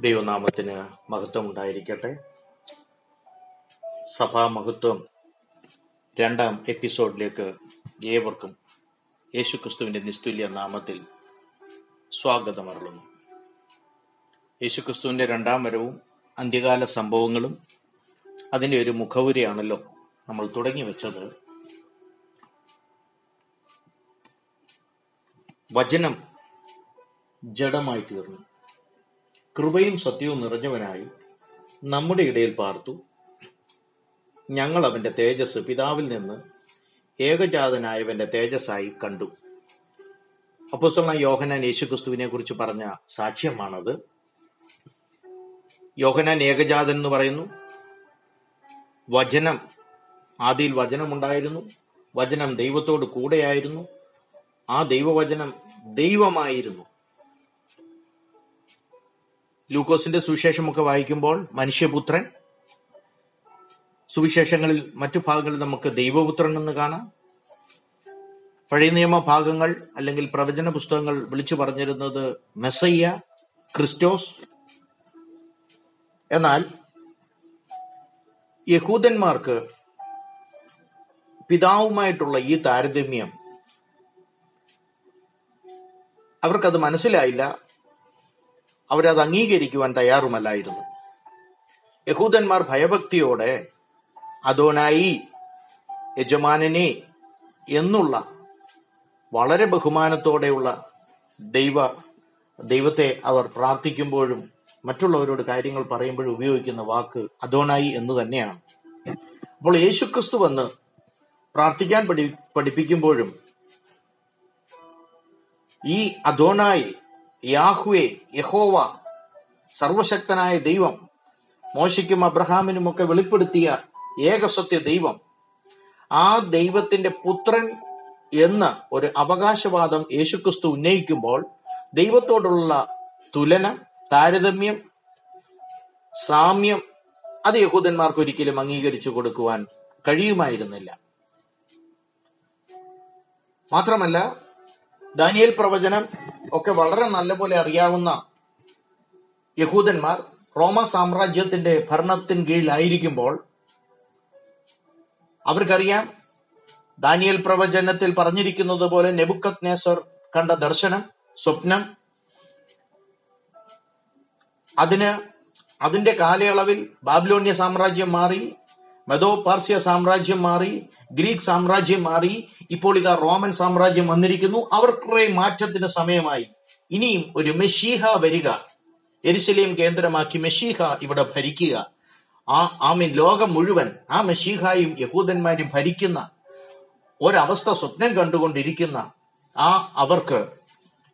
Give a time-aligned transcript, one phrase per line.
[0.00, 2.16] ദൈവനാമത്തിന് മഹത്വം ഉണ്ടായിരിക്കട്ടെ.
[4.16, 5.08] സഭാ മഹത്വം
[6.20, 7.54] രണ്ടാം എപ്പിസോഡിലേക്ക്
[8.04, 8.56] ഏവർക്കും
[9.34, 11.04] യേശുക്രിസ്തുവിന്റെ നിസ്തുല്യ നാമത്തിൽ
[12.12, 13.02] സ്വാഗതം അരുളുന്നു.
[14.62, 16.00] യേശുക്രിസ്തുവിന്റെ രണ്ടാം വരവും
[16.38, 17.66] അന്ത്യകാല സംഭവങ്ങളും
[18.54, 19.82] അതിന്റെ ഒരു മുഖവുരയാണല്ലോ
[20.28, 21.36] നമ്മൾ തുടങ്ങി വെച്ചത്.
[25.72, 26.22] വചനം
[27.44, 28.49] ജഡമായി തീർന്നു.
[29.58, 31.06] കൃപയും സത്യവും നിറഞ്ഞവനായി
[31.84, 33.00] നമ്മുടെ ഇടയിൽ പാർത്തു.
[34.50, 36.42] ഞങ്ങൾ അവന്റെ തേജസ് പിതാവിൽ നിന്ന്
[37.22, 39.24] ഏകജാതനായവന്റെ തേജസ്സായി കണ്ടു.
[40.72, 43.98] അപ്പോസ്തലനായ യോഹനാൻ യേശുക്രിസ്തുവിനെ കുറിച്ച് പറഞ്ഞ സാക്ഷ്യമാണത്.
[45.98, 47.48] യോഹനാൻ ഏകജാതൻ എന്ന് പറയുന്നു.
[49.10, 49.60] വചനം
[50.40, 51.70] ആദിയിൽ വചനമുണ്ടായിരുന്നു.
[52.16, 53.88] വചനം ദൈവത്തോട് കൂടെയായിരുന്നു.
[54.70, 56.89] ആ ദൈവവചനം ദൈവമായിരുന്നു.
[59.72, 62.26] ലൂക്കോസിന്റെ സുവിശേഷമൊക്കെ വായിക്കുമ്പോൾ മനുഷ്യപുത്രൻ
[64.08, 67.12] സുവിശേഷങ്ങളിൽ മറ്റു ഭാഗങ്ങളിൽ നമുക്ക് ദൈവപുത്രൻ എന്ന് കാണാം.
[68.72, 73.20] പഴയ നിയമ ഭാഗങ്ങൾ അല്ലെങ്കിൽ പ്രവചന പുസ്തകങ്ങൾ വിളിച്ചു പറഞ്ഞിരുന്നത് മെസ്സയ്യ
[73.76, 74.36] ക്രിസ്റ്റോസ്.
[76.32, 76.64] എന്നാൽ
[78.68, 79.68] യഹൂദന്മാർക്ക്
[81.48, 83.32] പിതാവുമായിട്ടുള്ള ഈ താരതമ്യം
[86.44, 87.69] അവർക്കത് മനസ്സിലായില്ല.
[88.90, 90.82] അവരത് അംഗീകരിക്കുവാൻ തയ്യാറുമല്ലായിരുന്നു.
[92.08, 93.66] യഹൂദന്മാർ ഭയഭക്തിയോടെ
[94.44, 95.20] അതോനായി
[96.18, 97.02] യജമാനനെ
[97.68, 98.32] എന്നുള്ള
[99.34, 100.90] വളരെ ബഹുമാനത്തോടെയുള്ള
[101.40, 101.74] ദൈവ
[102.60, 104.52] ദൈവത്തെ അവർ പ്രാർത്ഥിക്കുമ്പോഴും
[104.84, 108.60] മറ്റുള്ളവരോട് കാര്യങ്ങൾ പറയുമ്പോഴും ഉപയോഗിക്കുന്ന വാക്ക് അതോനായി എന്ന് തന്നെയാണ്.
[109.56, 110.70] അപ്പോൾ യേശുക്രിസ്തു വന്ന്
[111.54, 113.40] പ്രാർത്ഥിക്കാൻ പഠി പഠിപ്പിക്കുമ്പോഴും
[115.86, 116.94] ഈ അദോനായി
[117.44, 118.96] യാഹ്വേ യഹോവ
[119.78, 121.08] സർവശക്തനായ ദൈവം
[121.76, 123.78] മോശയ്ക്കും അബ്രഹാമിനും ഒക്കെ വെളിപ്പെടുത്തിയ
[124.20, 125.20] ഏകസത്യ ദൈവം.
[126.12, 127.70] ആ ദൈവത്തിന്റെ പുത്രൻ
[128.34, 131.46] എന്ന ഒരു അവകാശവാദം യേശുക്രിസ്തു ഉന്നയിക്കുമ്പോൾ
[131.94, 132.88] ദൈവത്തോടുള്ള
[133.36, 133.76] തുലന
[134.12, 134.90] താരതമ്യം
[136.26, 136.82] സാമ്യം
[137.46, 139.66] അത് യഹൂദന്മാർക്ക് ഒരിക്കലും അംഗീകരിച്ചു കൊടുക്കുവാൻ
[140.08, 140.98] കഴിയുമായിരുന്നില്ല.
[143.72, 144.36] മാത്രമല്ല
[145.16, 146.08] ദാനിയൽ പ്രവചനം
[146.52, 148.22] ഒക്കെ വളരെ നല്ലപോലെ അറിയാവുന്ന
[149.58, 150.22] യഹൂദന്മാർ
[150.58, 153.46] റോമ സാമ്രാജ്യത്തിന്റെ ഭരണത്തിന് കീഴിലായിരിക്കുമ്പോൾ
[155.46, 156.12] അവർക്കറിയാം
[156.98, 160.04] ദാനിയൽ പ്രവചനത്തിൽ പറഞ്ഞിരിക്കുന്നത് പോലെ നെബുക്കത് നേസർ
[160.36, 161.04] കണ്ട ദർശനം
[161.36, 161.96] സ്വപ്നം.
[164.78, 165.40] അതിന്
[165.82, 168.54] അതിന്റെ കാലയളവിൽ ബാബ്ലോണ്യ സാമ്രാജ്യം മാറി.
[169.10, 170.82] മെദോ പാർസ്യ സാമ്രാജ്യം മാറി
[171.12, 174.70] ഗ്രീക്ക് സാമ്രാജ്യം മാറി ഇപ്പോൾ ഇതാ റോമൻ സാമ്രാജ്യം വന്നിരിക്കുന്നു.
[174.72, 176.46] അവർക്കുറെ മാറ്റത്തിന് സമയമായി.
[176.90, 178.48] ഇനിയും ഒരു മെഷീഹ വരിക.
[179.24, 181.90] എരിശിലേം കേന്ദ്രമാക്കി മെഷീഹ ഇവിടെ ഭരിക്കുക.
[182.50, 186.30] ആ ആമീൻ ലോകം മുഴുവൻ ആ മെഷീഹായും യഹൂദന്മാരും ഭരിക്കുന്ന
[187.20, 189.12] ഒരവസ്ഥ സ്വപ്നം കണ്ടുകൊണ്ടിരിക്കുന്ന
[189.58, 190.46] ആ അവർക്ക്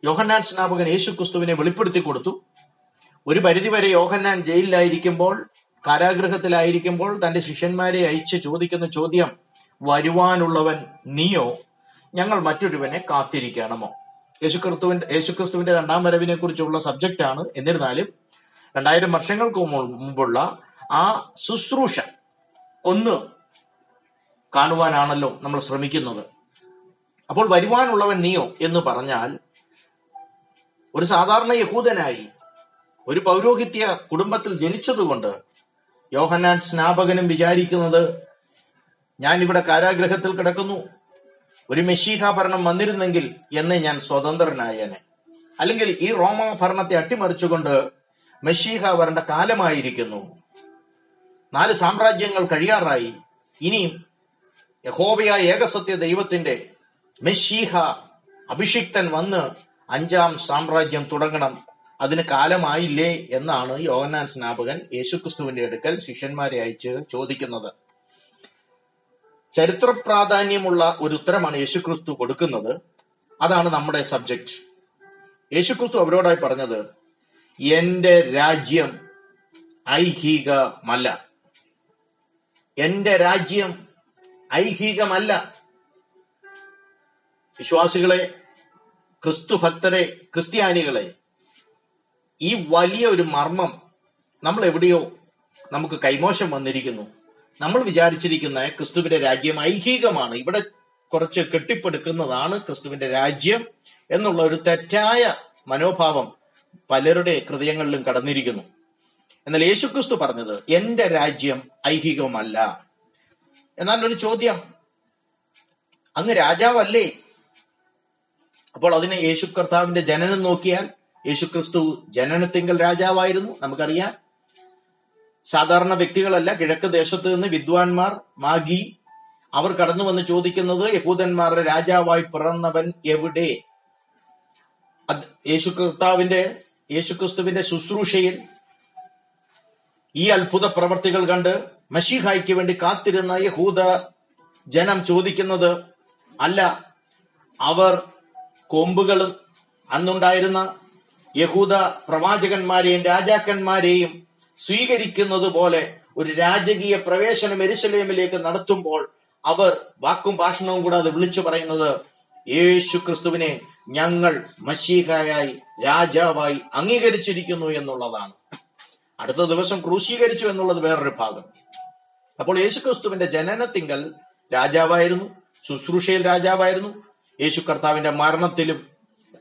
[0.05, 2.43] യോഹന്നാൻ സ്നാപകൻ യേശു ക്രിസ്തുവിനെ വെളിപ്പെടുത്തി കൊടുത്തു.
[3.27, 5.49] ഒരു പരിധിവരെ യോഹന്നാൻ ജയിലിലായിരിക്കുമ്പോൾ
[5.87, 9.31] കാരാഗൃഹത്തിലായിരിക്കുമ്പോൾ തന്റെ ശിഷ്യന്മാരെ അയച്ച് ചോദിക്കുന്ന ചോദ്യം
[9.81, 11.57] വരുവാനുള്ളവൻ നീയോ?
[12.15, 13.89] ഞങ്ങൾ മറ്റൊരുവനെ കാത്തിരിക്കണമോ?
[14.43, 16.77] യേശുക്രിസ്തുവിന്റെ യേശുക്രിസ്തുവിന്റെ രണ്ടാം വരവിനെ കുറിച്ചുള്ള
[17.21, 18.07] ആണ് എന്നിരുന്നാലും
[18.77, 20.57] രണ്ടായിരം വർഷങ്ങൾക്ക് മുമ്പുള്ള
[20.91, 21.99] ആ ശുശ്രൂഷ
[22.85, 23.21] ഒന്ന്
[24.55, 26.25] കാണുവാനാണല്ലോ നമ്മൾ ശ്രമിക്കുന്നത്.
[27.29, 29.39] അപ്പോൾ വരുവാനുള്ളവൻ നീയോ എന്ന് പറഞ്ഞാൽ
[30.95, 32.27] ഒരു സാധാരണ യഹൂദനായി
[33.07, 35.47] ഒരു പൗരോഹിത്യ കുടുംബത്തിൽ ജനിച്ചതുകൊണ്ട്
[36.13, 38.27] യോഹന്നാൻ സ്നാപകനും വിചാരിക്കുന്നത്
[39.19, 40.83] ഞാൻ ഇവിടെ കാരാഗ്രഹത്തിൽ കിടക്കുന്നു.
[41.69, 45.01] ഒരു മെഷീഹ ഭരണം വന്നിരുന്നെങ്കിൽ എന്ന് ഞാൻ സ്വതന്ത്രനായേനെ.
[45.59, 47.89] അല്ലെങ്കിൽ ഈ റോമ ഭരണത്തെ അട്ടിമറിച്ചുകൊണ്ട്
[48.43, 50.43] മെഷീഹ വരേണ്ട കാലമായിരിക്കുന്നു.
[51.53, 53.13] നാല് സാമ്രാജ്യങ്ങൾ കഴിയാറായി.
[53.61, 54.05] ഇനിയും
[54.85, 56.69] യഹോബിയ ഏകസത്യ ദൈവത്തിന്റെ
[57.23, 57.77] മെഷീഹ
[58.49, 59.49] അഭിഷിക്തൻ വന്ന്
[59.89, 61.66] അഞ്ചാം സാമ്രാജ്യം തുടങ്ങണം.
[62.01, 67.73] അതിന് കാലമായില്ലേ എന്നാണ് യോഹന്നാൻ സ്നാപകൻ യേശുക്രിസ്തുവിന്റെ അടുക്കൽ ശിഷ്യന്മാരെ അയച്ച് ചോദിക്കുന്നത്.
[69.53, 72.81] ചരിത്ര പ്രാധാന്യമുള്ള ഒരു ഉത്തരമാണ് യേശുക്രിസ്തു കൊടുക്കുന്നത്.
[73.41, 74.67] അതാണ് നമ്മുടെ സബ്ജക്റ്റ്
[75.55, 76.85] യേശുക്രിസ്തു അവരോടായി പറഞ്ഞത്
[77.61, 79.07] എന്റെ രാജ്യം
[79.89, 81.25] ഐഹികമല്ല.
[82.77, 83.87] എന്റെ രാജ്യം
[84.53, 85.53] ഐഹികമല്ല.
[87.59, 88.33] വിശ്വാസികളെ
[89.23, 91.13] ക്രിസ്തു ഭക്തരെ ക്രിസ്ത്യാനികളെ
[92.41, 93.81] ഈ വലിയ ഒരു മർമ്മം
[94.43, 95.11] നമ്മൾ എവിടെയോ
[95.71, 97.07] നമുക്ക് കൈമോശം വന്നിരിക്കുന്നു.
[97.61, 100.35] നമ്മൾ വിചാരിച്ചിരിക്കുന്ന ക്രിസ്തുവിന്റെ രാജ്യം ഐഹികമാണ്.
[100.35, 100.61] ഇവിടെ
[101.13, 103.67] കുറച്ച് കെട്ടിപ്പടുക്കുന്നതാണ് ക്രിസ്തുവിന്റെ രാജ്യം
[104.11, 105.35] എന്നുള്ള ഒരു തെറ്റായ
[105.67, 106.33] മനോഭാവം
[106.89, 108.63] പലരുടെ ഹൃദയങ്ങളിലും കടന്നിരിക്കുന്നു.
[109.47, 112.85] എന്നാൽ യേശുക്രിസ്തു പറഞ്ഞത് എന്റെ രാജ്യം ഐഹികമല്ല.
[113.79, 114.61] എന്നാൽ ഒരു ചോദ്യം
[116.17, 117.11] അങ്ങ് രാജാവല്ലേ?
[118.75, 120.96] അപ്പോൾ അതിന് യേശു കർത്താവിന്റെ ജനനം നോക്കിയാൽ
[121.27, 124.17] യേശുക്രിസ്തു ജനനത്തിങ്കൽ രാജാവായിരുന്നു നമുക്കറിയാം.
[125.45, 128.97] സാധാരണ വ്യക്തികളല്ല കിഴക്ക് ദേശത്ത് നിന്ന് വിദ്വാൻമാർ മാഗി
[129.53, 133.49] അവർ കടന്നു വന്ന് ചോദിക്കുന്നത് യഹൂദന്മാരുടെ രാജാവായി പിറന്നവൻ എവിടെ?
[135.47, 136.59] യേശു കർത്താവിന്റെ
[136.91, 138.41] യേശുക്രിസ്തുവിന്റെ ശുശ്രൂഷയിൽ
[140.15, 143.79] ഈ അത്ഭുത പ്രവർത്തികൾ കണ്ട് മഷിഹായ്ക്ക് വേണ്ടി കാത്തിരുന്ന യഹൂദ
[144.67, 145.85] ജനം ചോദിക്കുന്നത്
[146.41, 146.61] അല്ല
[147.61, 148.01] അവർ
[148.67, 149.35] കൊമ്പുകളും
[149.91, 150.75] അന്നുണ്ടായിരുന്ന
[151.35, 151.73] യഹൂദ
[152.09, 154.27] പ്രവാചകന്മാരെയും രാജാക്കന്മാരെയും
[154.57, 159.11] സ്വീകരിക്കുന്നത് പോലെ ഒരു രാജകീയ പ്രവേശനം എരുസലേമിലേക്ക് നടത്തുമ്പോൾ
[159.45, 161.99] അവർ വാക്കും ഭാഷണവും കൂടാതെ വിളിച്ചു പറയുന്നത്
[162.49, 168.33] യേശു ക്രിസ്തുവിനെ ഞങ്ങൾ മഷീഹായായി രാജാവായി അംഗീകരിച്ചിരിക്കുന്നു എന്നുള്ളതാണ്.
[169.19, 171.43] അടുത്ത ദിവസം ക്രൂശീകരിച്ചു എന്നുള്ളത് വേറൊരു ഭാഗം.
[172.39, 174.13] അപ്പോൾ യേശുക്രിസ്തുവിന്റെ ജനനത്തിങ്കൽ
[174.53, 175.35] രാജാവായിരുന്നു
[175.67, 177.03] ശുശ്രൂഷയിൽ രാജാവായിരുന്നു.
[177.41, 178.96] യേശു കർത്താവിന്റെ മരണത്തിലും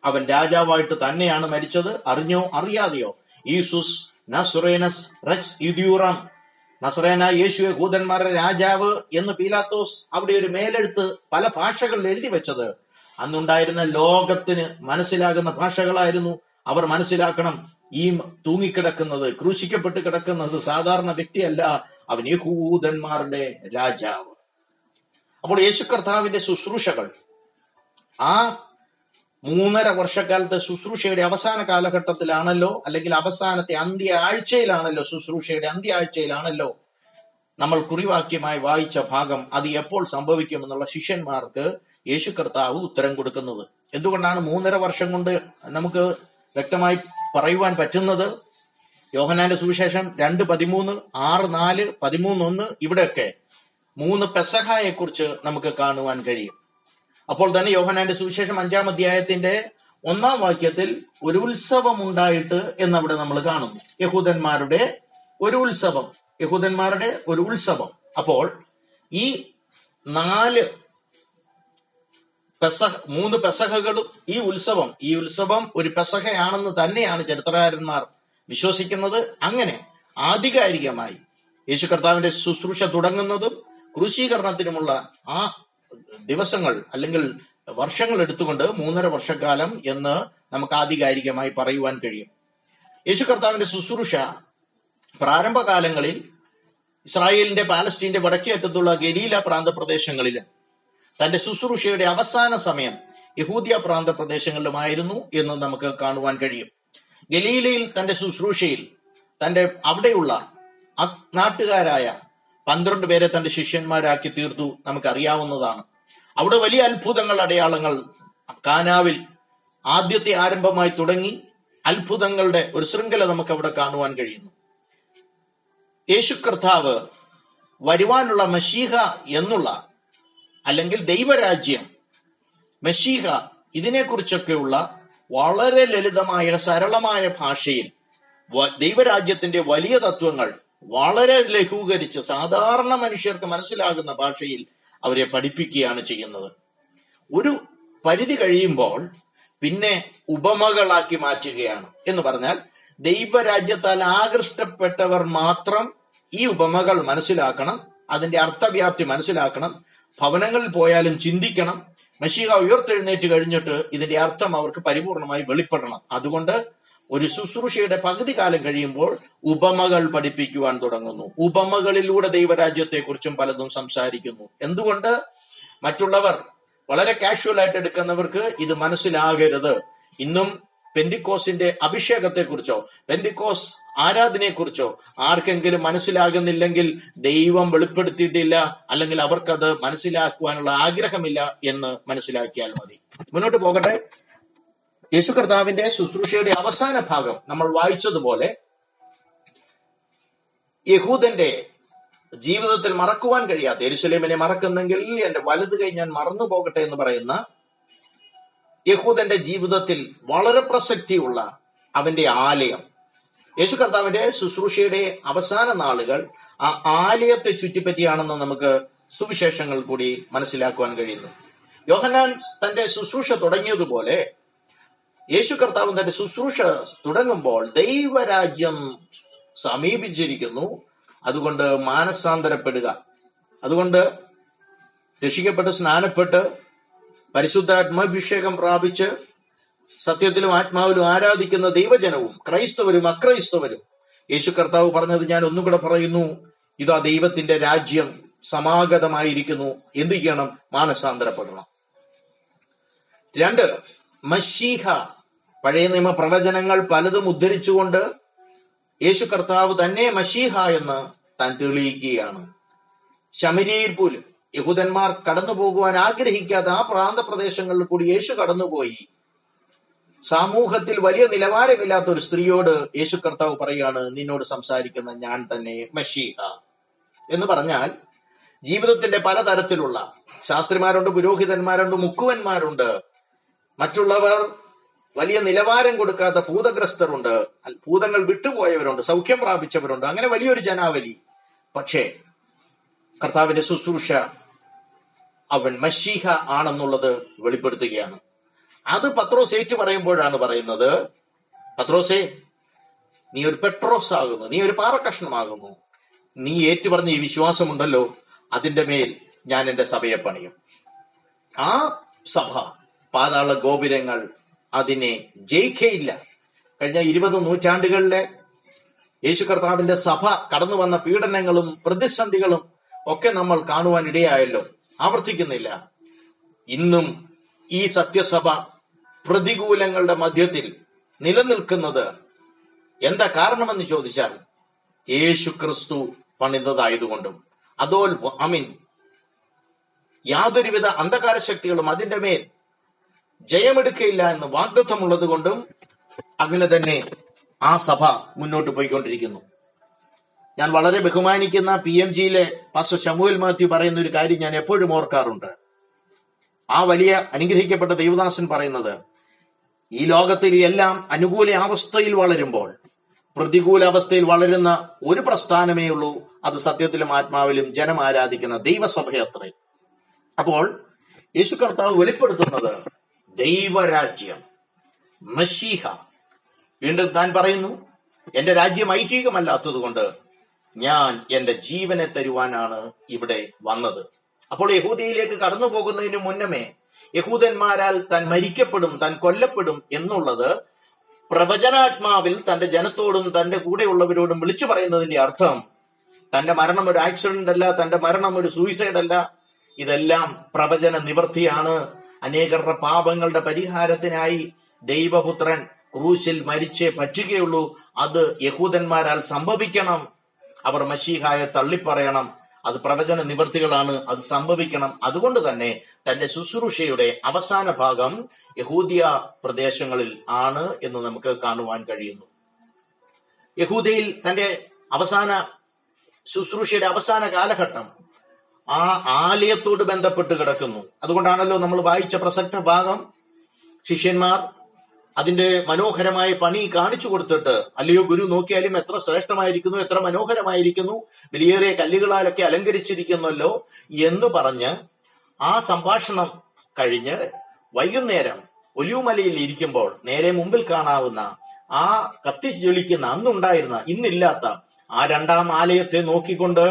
[0.06, 2.00] അവൻ രാജാവായിട്ട് തന്നെയാണ് മരിച്ചത്.
[2.06, 2.50] അറിഞ്ഞോ?
[2.54, 3.18] അറിയാതെയോ?
[3.46, 6.28] ഈസുസ് നസുറേനസ് റെക്സ് യുദ്യൂറാം
[6.82, 12.74] നസറേന യേശു ഭൂതന്മാരുടെ രാജാവ് എന്ന് പീലാത്തോസ് അവിടെ ഒരു മേലെടുത്ത് പല ഭാഷകളിൽ എഴുതി വെച്ചത്.
[13.20, 17.72] അന്നുണ്ടായിരുന്ന ലോകത്തിന് മനസ്സിലാകുന്ന ഭാഷകളായിരുന്നു അവർ മനസ്സിലാക്കണം.
[17.92, 24.34] ഈ തൂങ്ങിക്കിടക്കുന്നത് ക്രൂശിക്കപ്പെട്ട് കിടക്കുന്നത് സാധാരണ വ്യക്തിയല്ല അവൻ യഹൂദന്മാരുടെ രാജാവ്.
[25.42, 27.10] അപ്പോൾ യേശു കർത്താവിന്റെ ശുശ്രൂഷകൾ.
[28.20, 28.62] ആ
[29.48, 36.76] മൂന്നര വർഷക്കാലത്തെ ശുശ്രൂഷയുടെ അവസാന കാലഘട്ടത്തിലാണല്ലോ അല്ലെങ്കിൽ അവസാനത്തെ അന്ത്യ ആഴ്ചയിലാണല്ലോ ശുശ്രൂഷയുടെ അന്ത്യ ആഴ്ചയിലാണല്ലോ
[37.58, 41.76] നമ്മൾ കുറിവാക്യമായി വായിച്ച ഭാഗം അത് എപ്പോൾ സംഭവിക്കുമെന്നുള്ള ശിഷ്യന്മാർക്ക്
[42.08, 43.66] യേശു കർത്താവ് ഉത്തരം കൊടുക്കുന്നത്.
[43.94, 46.14] എന്തുകൊണ്ടാണ് മൂന്നര വർഷം കൊണ്ട് നമുക്ക്
[46.56, 46.98] വ്യക്തമായി
[47.34, 48.38] പറയുവാൻ പറ്റുന്നത്?
[49.14, 53.32] യോഹനാന്റെ സുവിശേഷം രണ്ട് പതിമൂന്ന് ആറ് നാല് പതിമൂന്ന് ഒന്ന് ഇവിടെയൊക്കെ
[53.98, 56.65] മൂന്ന് പെസഹായെ കുറിച്ച് നമുക്ക് കാണുവാൻ കഴിയും.
[57.30, 59.70] അപ്പോൾ തന്നെ യോഹനാന്റെ സുവിശേഷം അഞ്ചാം അധ്യായത്തിന്റെ
[60.04, 63.80] ഒന്നാം വാക്യത്തിൽ ഒരു ഉത്സവം ഉണ്ടായിട്ട് എന്നവിടെ നമ്മൾ കാണുന്നു.
[64.00, 65.00] യഹൂദന്മാരുടെ
[65.40, 66.12] ഒരു ഉത്സവം.
[66.40, 67.88] യഹൂദന്മാരുടെ ഒരു ഉത്സവം.
[68.18, 68.64] അപ്പോൾ
[69.12, 69.52] ഈ
[70.06, 70.62] നാല്
[72.62, 78.06] പെസഹ മൂന്ന് പെസഹകളും ഈ ഉത്സവം ഈ ഉത്സവം ഒരു പെസഹയാണെന്ന് തന്നെയാണ് ചരിത്രകാരന്മാർ
[78.48, 79.36] വിശ്വസിക്കുന്നത്.
[79.42, 79.86] അങ്ങനെ
[80.18, 81.16] ആധികാരികമായി
[81.68, 83.62] യേശു കർത്താവിന്റെ ശുശ്രൂഷ തുടങ്ങുന്നതും
[83.96, 85.65] ക്രൂശീകരണത്തിനുമുള്ള ആ
[86.24, 87.34] ദിവസങ്ങൾ അല്ലെങ്കിൽ
[87.68, 90.24] വർഷങ്ങൾ എടുത്തുകൊണ്ട് മൂന്നര വർഷക്കാലം എന്ന്
[90.54, 92.26] നമുക്ക് ആധികാരികമായി പറയുവാൻ കഴിയും.
[93.08, 94.16] യേശു കർത്താവിന്റെ ശുശ്രൂഷ
[95.20, 96.28] പ്രാരംഭകാലങ്ങളിൽ
[97.06, 100.42] ഇസ്രായേലിന്റെ പാലസ്റ്റീന്റെ വടക്കേ അറ്റത്തുള്ള ഗലീല പ്രാന്ത പ്രദേശങ്ങളിലും
[101.24, 102.92] തന്റെ ശുശ്രൂഷയുടെ അവസാന സമയം
[103.38, 106.66] യഹൂദിയ പ്രാന്ത പ്രദേശങ്ങളിലുമായിരുന്നു എന്ന് നമുക്ക് കാണുവാൻ കഴിയും.
[107.30, 108.88] ഗലീലയിൽ തന്റെ ശുശ്രൂഷയിൽ
[109.46, 110.52] തന്റെ അവിടെയുള്ള
[111.34, 112.20] നാട്ടുകാരായ
[112.68, 115.84] പന്ത്രണ്ട് പേരെ തന്റെ ശിഷ്യന്മാരാക്കി തീർത്തു നമുക്കറിയാവുന്നതാണ്.
[116.38, 118.02] അവിടെ വലിയ അത്ഭുതങ്ങൾ അടയാളങ്ങൾ
[118.66, 119.24] കാനാവിൽ
[119.86, 121.42] ആദ്യത്തെ ആരംഭമായി തുടങ്ങി
[121.86, 124.50] അത്ഭുതങ്ങളുടെ ഒരു ശൃംഖല നമുക്ക് അവിടെ കാണുവാൻ കഴിയുന്നു.
[126.10, 127.06] യേശു കർത്താവ്
[127.82, 128.94] വരുവാനുള്ള മഷീഹ
[129.28, 129.90] എന്നുള്ള
[130.66, 131.90] അല്ലെങ്കിൽ ദൈവരാജ്യം
[132.82, 133.24] മഷീഹ
[133.74, 135.00] ഇതിനെക്കുറിച്ചൊക്കെയുള്ള
[135.32, 137.92] വളരെ ലളിതമായ സരളമായ ഭാഷയിൽ
[138.78, 144.66] ദൈവരാജ്യത്തിന്റെ വലിയ തത്വങ്ങൾ വളരെ ലഘൂകരിച്ച് സാധാരണ മനുഷ്യർക്ക് മനസ്സിലാകുന്ന ഭാഷയിൽ
[145.06, 146.48] അവരെ പഠിപ്പിക്കുകയാണ് ചെയ്യുന്നത്.
[147.30, 147.52] ഒരു
[148.04, 148.98] പരിധി കഴിയുമ്പോൾ
[149.62, 149.92] പിന്നെ
[150.28, 152.56] ഉപമകളാക്കി മാറ്റുകയാണ് എന്ന് പറഞ്ഞാൽ
[153.00, 155.84] ദൈവരാജ്യത്താൽ ആകൃഷ്ടപ്പെട്ടവർ മാത്രം
[156.32, 157.76] ഈ ഉപമകൾ മനസ്സിലാക്കണം
[158.10, 159.72] അതിന്റെ അർത്ഥവ്യാപ്തി മനസ്സിലാക്കണം
[160.18, 161.78] ഭവനങ്ങളിൽ പോയാലും ചിന്തിക്കണം
[162.20, 166.00] മഷീഹ ഉയർത്തെഴുന്നേറ്റ് കഴിഞ്ഞിട്ട് ഇതിന്റെ അർത്ഥം അവർക്ക് പരിപൂർണമായി വെളിപ്പെടണം.
[166.12, 166.54] അതുകൊണ്ട്
[167.10, 171.30] ഒരു ശുശ്രൂഷയുടെ പകുതി കാലം കഴിയുമ്പോൾ ഉപമകൾ പഠിപ്പിക്കുവാൻ തുടങ്ങുന്നു.
[171.38, 174.48] ഉപമകളിലൂടെ ദൈവരാജ്യത്തെക്കുറിച്ചും പലതും സംസാരിക്കുന്നു.
[174.62, 175.20] എന്തുകൊണ്ട്?
[175.82, 176.38] മറ്റുള്ളവർ
[176.90, 179.80] വളരെ കാഷ്വൽ ആയിട്ട് എടുക്കുന്നവർക്ക് ഇത് മനസ്സിലാകരുത്.
[180.20, 180.62] ഇന്നും
[180.96, 193.00] പെന്റിക്കോസിന്റെ അഭിഷേകത്തെക്കുറിച്ചോ പെന്റിക്കോസ് ആരാധനയെക്കുറിച്ചോ ആർക്കെങ്കിലും മനസ്സിലാകുന്നില്ലെങ്കിൽ ദൈവം വെളിപ്പെടുത്തിയിട്ടില്ല അല്ലെങ്കിൽ അവർക്കത് മനസ്സിലാക്കുവാനുള്ള ആഗ്രഹമില്ല എന്ന് മനസ്സിലാക്കിയാൽ മതി.
[193.34, 194.00] മുന്നോട്ട് പോകട്ടെ.
[195.14, 198.56] യേശു കർത്താവിന്റെ ശുശ്രൂഷയുടെ അവസാന ഭാഗം നമ്മൾ വായിച്ചതുപോലെ
[200.88, 201.66] യഹൂദന്റെ
[202.34, 207.44] ജീവിതത്തിൽ മറക്കുവാൻ കഴിയാത്ത എരുസലേമിനെ മറക്കുന്നെങ്കിൽ എന്റെ വലത് കൈ ഞാൻ മറന്നു പോകട്ടെ എന്ന് പറയുന്ന
[208.88, 211.58] യഹൂദന്റെ ജീവിതത്തിൽ വളരെ പ്രസക്തിയുള്ള
[211.96, 212.82] അവന്റെ ആലയം.
[213.58, 216.28] യേശു കർത്താവിന്റെ ശുശ്രൂഷയുടെ അവസാന നാളുകൾ
[216.60, 221.28] ആ ആലയത്തെ ചുറ്റിപ്പറ്റിയാണെന്ന് നമുക്ക് സുവിശേഷങ്ങൾ കൂടി മനസ്സിലാക്കുവാൻ കഴിയുന്നു.
[221.88, 224.34] യോഹനാൻ തന്റെ ശുശ്രൂഷ തുടങ്ങിയതുപോലെ
[225.30, 226.60] യേശു കർത്താവ് തന്റെ ശുശ്രൂഷ
[227.06, 228.98] തുടങ്ങുമ്പോൾ ദൈവരാജ്യം
[229.56, 230.82] സമീപിച്ചിരിക്കുന്നു.
[231.24, 233.04] അതുകൊണ്ട് മാനസാന്തരപ്പെടുക.
[233.64, 234.12] അതുകൊണ്ട്
[235.24, 236.56] രക്ഷിക്കപ്പെട്ട് സ്നാനപ്പെട്ട്
[237.34, 239.04] പരിശുദ്ധാത്മാഭിഷേകം പ്രാപിച്ച്
[239.98, 243.80] സത്യത്തിലും ആത്മാവിലും ആരാധിക്കുന്ന ദൈവജനവും ക്രൈസ്തവരും അക്രൈസ്തവരും
[244.30, 246.52] യേശു കർത്താവ് പറഞ്ഞത് ഞാൻ ഒന്നും കൂടെ പറയുന്നു.
[246.78, 249.74] ഇതാ ദൈവത്തിന്റെ രാജ്യം സമാഗതമായിരിക്കുന്നു.
[249.96, 250.58] എന്ത് ചെയ്യണം?
[250.72, 251.66] മാനസാന്തരപ്പെടണം.
[253.38, 253.76] രണ്ട്
[254.24, 255.15] മഷീഹ
[255.66, 258.12] പഴയ നിയമ പ്രവചനങ്ങൾ പലതും ഉദ്ധരിച്ചുകൊണ്ട്
[259.02, 262.52] യേശു കർത്താവ് തന്നെ മഷീഹ എന്ന് താൻ തെളിയിക്കുകയാണ്.
[263.32, 269.08] ശമരിയിൽ പോലും യഹൂദന്മാർ കടന്നു പോകുവാൻ ആഗ്രഹിക്കാത്ത ആ പ്രാന്ത പ്രദേശങ്ങളിൽ കൂടി യേശു കടന്നുപോയി.
[270.22, 276.58] സമൂഹത്തിൽ വലിയ നിലവാരമില്ലാത്ത ഒരു സ്ത്രീയോട് യേശു കർത്താവ് പറയുകയാണ് നിന്നോട് സംസാരിക്കുന്ന ഞാൻ തന്നെ മഷീഹ.
[277.30, 277.90] എന്ന് പറഞ്ഞാൽ
[278.64, 283.02] ജീവിതത്തിന്റെ പലതരത്തിലുള്ള ശാസ്ത്രിമാരുണ്ട് പുരോഹിതന്മാരുണ്ട് മുക്കുവന്മാരുണ്ട്.
[283.78, 284.65] മറ്റുള്ളവർ
[285.16, 287.46] വലിയ നിലവാരം കൊടുക്കാത്ത ഭൂതഗ്രസ്തരുണ്ട്.
[287.86, 290.06] ഭൂതങ്ങൾ വിട്ടുപോയവരുണ്ട് സൗഖ്യം പ്രാപിച്ചവരുണ്ട്.
[290.06, 291.20] അങ്ങനെ വലിയൊരു ജനാവലി.
[291.76, 292.14] പക്ഷേ
[293.24, 294.12] കർത്താവിന്റെ ശുശ്രൂഷ
[295.52, 298.18] അവൻ മഷീഹ ആണെന്നുള്ളത് വെളിപ്പെടുത്തുകയാണ്.
[298.86, 301.06] അത് പത്രോസ് ഏറ്റു പറയുമ്പോഴാണ് പറയുന്നത്
[301.78, 302.36] പത്രോസേ
[303.34, 305.76] നീ ഒരു പെട്രോസ് ആകുന്നു നീ ഒരു പാറക്കഷ്ണമാകുന്നു.
[306.36, 308.16] നീ ഏറ്റു പറഞ്ഞ ഈ വിശ്വാസമുണ്ടല്ലോ
[308.52, 310.52] അതിന്റെ മേൽ ഞാൻ എന്റെ സഭയെ പണിയും.
[311.58, 312.58] ആ സഭ
[313.14, 314.28] പാതാള ഗോപുരങ്ങൾ
[314.80, 315.12] അതിനെ
[315.52, 316.10] ജയിക്കയില്ല.
[316.80, 318.22] കഴിഞ്ഞ ഇരുപത് നൂറ്റാണ്ടുകളിലെ
[319.22, 322.62] യേശു കർത്താവിന്റെ സഭ കടന്നു വന്ന പീഡനങ്ങളും പ്രതിസന്ധികളും
[323.06, 324.62] ഒക്കെ നമ്മൾ കാണുവാൻ ഇടയായല്ലോ
[325.00, 325.68] ആവർത്തിക്കുന്നില്ല.
[326.68, 327.06] ഇന്നും
[327.70, 328.46] ഈ സത്യസഭ
[329.24, 330.66] പ്രതികൂലങ്ങളുടെ മധ്യത്തിൽ
[331.20, 332.04] നിലനിൽക്കുന്നത്
[333.02, 334.32] എന്താ കാരണമെന്ന് ചോദിച്ചാൽ
[335.08, 335.98] യേശു ക്രിസ്തു
[336.40, 337.34] പണിതതായതുകൊണ്ടും
[337.78, 338.00] അതോ
[338.40, 338.66] അമീൻ
[340.26, 342.40] യാതൊരുവിധ അന്ധകാര ശക്തികളും അതിന്റെ മേൽ
[343.40, 345.68] ജയമെടുക്കയില്ല എന്ന് വാഗ്ദത്വമുള്ളത് കൊണ്ടും
[346.40, 347.02] അങ്ങനെ തന്നെ
[347.62, 348.04] ആ സഭ
[348.36, 349.40] മുന്നോട്ട് പോയിക്കൊണ്ടിരിക്കുന്നു.
[350.58, 355.46] ഞാൻ വളരെ ബഹുമാനിക്കുന്ന പി എം ജിയിലെ പാസ്റ്റർ ഷമുൽ മാത്യു പറയുന്ന ഒരു കാര്യം ഞാൻ എപ്പോഴും ഓർക്കാറുണ്ട്.
[356.70, 359.00] ആ വലിയ അനുഗ്രഹിക്കപ്പെട്ട ദേവദാസൻ പറയുന്നത്
[359.92, 362.76] ഈ ലോകത്തിൽ എല്ലാം അനുകൂല അവസ്ഥയിൽ വളരുമ്പോൾ
[363.36, 366.22] പ്രതികൂല അവസ്ഥയിൽ വളരുന്ന ഒരു പ്രസ്ഥാനമേ ഉള്ളൂ.
[366.44, 369.50] അത് സത്യത്തിലും ആത്മാവിലും ജനം ആരാധിക്കുന്ന ദൈവസഭയത്രേ.
[370.38, 370.84] അപ്പോൾ
[371.36, 372.95] യേശു കർത്താവ് വെളിപ്പെടുത്തുന്നത്
[373.36, 374.42] ദൈവരാജ്യം.
[375.22, 375.88] മഷീഹ.
[376.82, 377.86] വീണ്ടും താൻ പറയുന്നു
[378.34, 380.12] എന്റെ രാജ്യം ഐഹികമല്ലാത്തത് കൊണ്ട്
[380.76, 384.06] ഞാൻ എന്റെ ജീവനെ തരുവാനാണ് ഇവിടെ വന്നത്.
[384.50, 386.72] അപ്പോൾ യഹൂദയിലേക്ക് കടന്നു പോകുന്നതിന് മുന്നമേ
[387.14, 390.56] യഹൂദന്മാരാൽ താൻ മരിക്കപ്പെടും താൻ കൊല്ലപ്പെടും എന്നുള്ളത്
[391.30, 395.64] പ്രവചനാത്മാവിൽ തന്റെ ജനത്തോടും തന്റെ കൂടെയുള്ളവരോടും വിളിച്ചു പറയുന്നതിന്റെ അർത്ഥം.
[396.38, 399.34] തന്റെ മരണം ഒരു ആക്സിഡന്റ് അല്ല തന്റെ മരണം ഒരു സൂയിസൈഡ് അല്ല.
[399.78, 404.52] ഇതെല്ലാം പ്രവചന നിവൃത്തിയാണ് അനേകരുടെ പാപങ്ങളുടെ പരിഹാരത്തിനായി
[404.82, 407.80] ദൈവപുത്രൻ ക്രൂശിൽ മരിച്ചേ പറ്റുകയുള്ളൂ.
[407.96, 410.08] അത് യഹൂദന്മാരാൽ സംഭവിക്കണം.
[410.64, 412.34] അവർ മഷീഹായെ തള്ളിപ്പറയണം.
[412.66, 414.04] അത് പ്രവചന നിവർത്തികളാണ്.
[414.08, 415.00] അത് സംഭവിക്കണം.
[415.02, 415.80] അതുകൊണ്ട് തന്നെ
[416.10, 418.28] തന്റെ ശുശ്രൂഷയുടെ അവസാന ഭാഗം
[418.58, 422.26] യഹൂദിയ പ്രദേശങ്ങളിൽ ആണ് എന്ന് നമുക്ക് കാണുവാൻ കഴിയുന്നു.
[423.58, 425.44] യഹൂദയിൽ തന്റെ അവസാന
[426.26, 428.05] ശുശ്രൂഷയുടെ അവസാന കാലഘട്ടം
[428.68, 430.84] ആ ആലയത്തോട് ബന്ധപ്പെട്ട് കിടക്കുന്നു.
[431.02, 432.98] അതുകൊണ്ടാണല്ലോ നമ്മൾ വായിച്ച പ്രസക്ത ഭാഗം.
[433.86, 434.38] ശിഷ്യന്മാർ
[435.16, 440.92] അതിന്റെ മനോഹരമായ പണി കാണിച്ചു കൊടുത്തിട്ട് അല്ലയോ ഗുരു നോക്കിയാലും എത്ര ശ്രേഷ്ഠമായിരിക്കുന്നു എത്ര മനോഹരമായിരിക്കുന്നു
[441.34, 444.76] വലിയേറിയ കല്ലുകളാലൊക്കെ അലങ്കരിച്ചിരിക്കുന്നല്ലോ എന്ന് പറഞ്ഞ്
[445.40, 446.42] ആ സംഭാഷണം
[446.76, 447.16] കഴിഞ്ഞ്
[447.74, 448.38] വൈകുന്നേരം
[448.76, 451.20] ഒലിവുമലയിൽ ഇരിക്കുമ്പോൾ നേരെ മുമ്പിൽ കാണാവുന്ന
[451.72, 454.46] ആ കത്തിച്ച് ജ്വലിക്കുന്ന അന്നുണ്ടായിരുന്ന ഇന്നില്ലാത്ത
[454.90, 456.66] ആ രണ്ടാം ആലയത്തെ നോക്കിക്കൊണ്ട്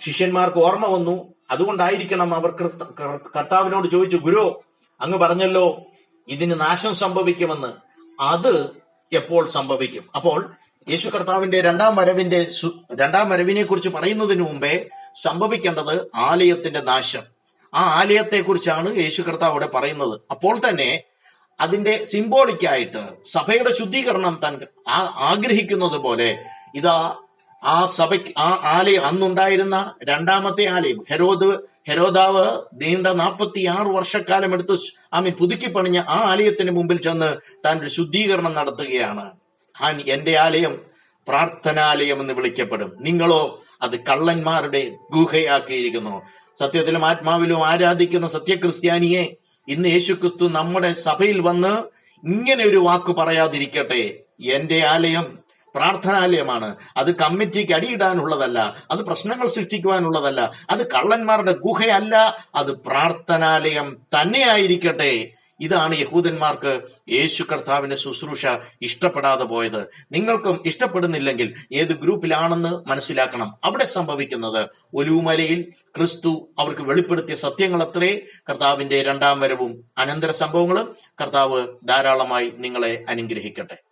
[0.00, 1.34] ശിഷ്യന്മാർക്ക് ഓർമ്മ വന്നു.
[1.50, 4.60] അതുകൊണ്ടായിരിക്കണം അവർ കർത്ത- കർത്താവിനോട് ചോദിച്ചു ഗുരു
[5.00, 5.82] അങ്ങ് പറഞ്ഞല്ലോ
[6.28, 7.72] ഇതിന് നാശം സംഭവിക്കുമെന്ന്.
[8.22, 8.76] അത്
[9.12, 10.04] എപ്പോൾ സംഭവിക്കും?
[10.16, 10.50] അപ്പോൾ
[10.88, 12.48] യേശു കർത്താവിന്റെ രണ്ടാം വരവിന്റെ
[12.94, 14.88] രണ്ടാം വരവിനെ കുറിച്ച് പറയുന്നതിന് മുമ്പേ
[15.22, 17.22] സംഭവിക്കേണ്ടത് ആലയത്തിന്റെ നാശം.
[17.74, 20.20] ആ ആലയത്തെ കുറിച്ചാണ് യേശു കർത്താവ് അവിടെ പറയുന്നത്.
[20.30, 21.02] അപ്പോൾ തന്നെ
[21.60, 24.60] അതിന്റെ സിംബോളിക്കായിട്ട് സഭയുടെ ശുദ്ധീകരണം താൻ
[25.16, 26.44] ആഗ്രഹിക്കുന്നത് പോലെ
[26.74, 27.16] ഇതാ
[27.64, 31.04] ആ സഭയ്ക്ക് ആ ആലയം അന്നുണ്ടായിരുന്ന രണ്ടാമത്തെ ആലയം.
[31.10, 34.78] ഹെരോദ് ഹെരോദാവ് നീണ്ട നാൽപ്പത്തി ആറ് വർഷക്കാലം എടുത്ത്
[35.12, 39.30] ആമീൻ പുതുക്കി പണിഞ്ഞ ആ ആലയത്തിന് മുമ്പിൽ ചെന്ന് താൻ ഒരു ശുദ്ധീകരണം നടത്തുകയാണ്.
[40.06, 40.80] എന്റെ ആലയം
[41.28, 42.96] പ്രാർത്ഥനാലയം എന്ന് വിളിക്കപ്പെടും.
[43.00, 46.22] നിങ്ങളോ അത് കള്ളന്മാരുടെ ഗുഹയാക്കിയിരിക്കുന്നു.
[46.58, 49.36] സത്യത്തിലും ആത്മാവിലും ആരാധിക്കുന്ന സത്യക്രിസ്ത്യാനിയെ
[49.68, 51.82] ഇന്ന് യേശുക്രിസ്തു നമ്മുടെ സഭയിൽ വന്ന്
[52.26, 54.14] ഇങ്ങനെ ഒരു വാക്ക് പറയാതിരിക്കട്ടെ.
[54.44, 55.38] എന്റെ ആലയം
[55.74, 56.76] പ്രാർത്ഥനാലയമാണ്.
[56.96, 65.30] അത് കമ്മിറ്റിക്ക് അടിയിടാനുള്ളതല്ല അത് പ്രശ്നങ്ങൾ സൃഷ്ടിക്കുവാനുള്ളതല്ല അത് കള്ളന്മാരുടെ ഗുഹയല്ല അത് പ്രാർത്ഥനാലയം തന്നെയായിരിക്കട്ടെ.
[65.60, 68.46] ഇതാണ് യഹൂദന്മാർക്ക് യേശു കർത്താവിന്റെ ശുശ്രൂഷ
[68.82, 69.86] ഇഷ്ടപ്പെടാതെ പോയത്.
[70.12, 73.54] നിങ്ങൾക്കും ഇഷ്ടപ്പെടുന്നില്ലെങ്കിൽ ഏത് ഗ്രൂപ്പിലാണെന്ന് മനസ്സിലാക്കണം.
[73.64, 82.52] അവിടെ സംഭവിക്കുന്നത് ഒലുമലയിൽ ക്രിസ്തു അവർക്ക് വെളിപ്പെടുത്തിയ സത്യങ്ങൾ അത്രേ കർത്താവിന്റെ രണ്ടാം വരവും അനന്തര സംഭവങ്ങളും കർത്താവ് ധാരാളമായി
[82.56, 83.91] നിങ്ങളെ അനുഗ്രഹിക്കട്ടെ.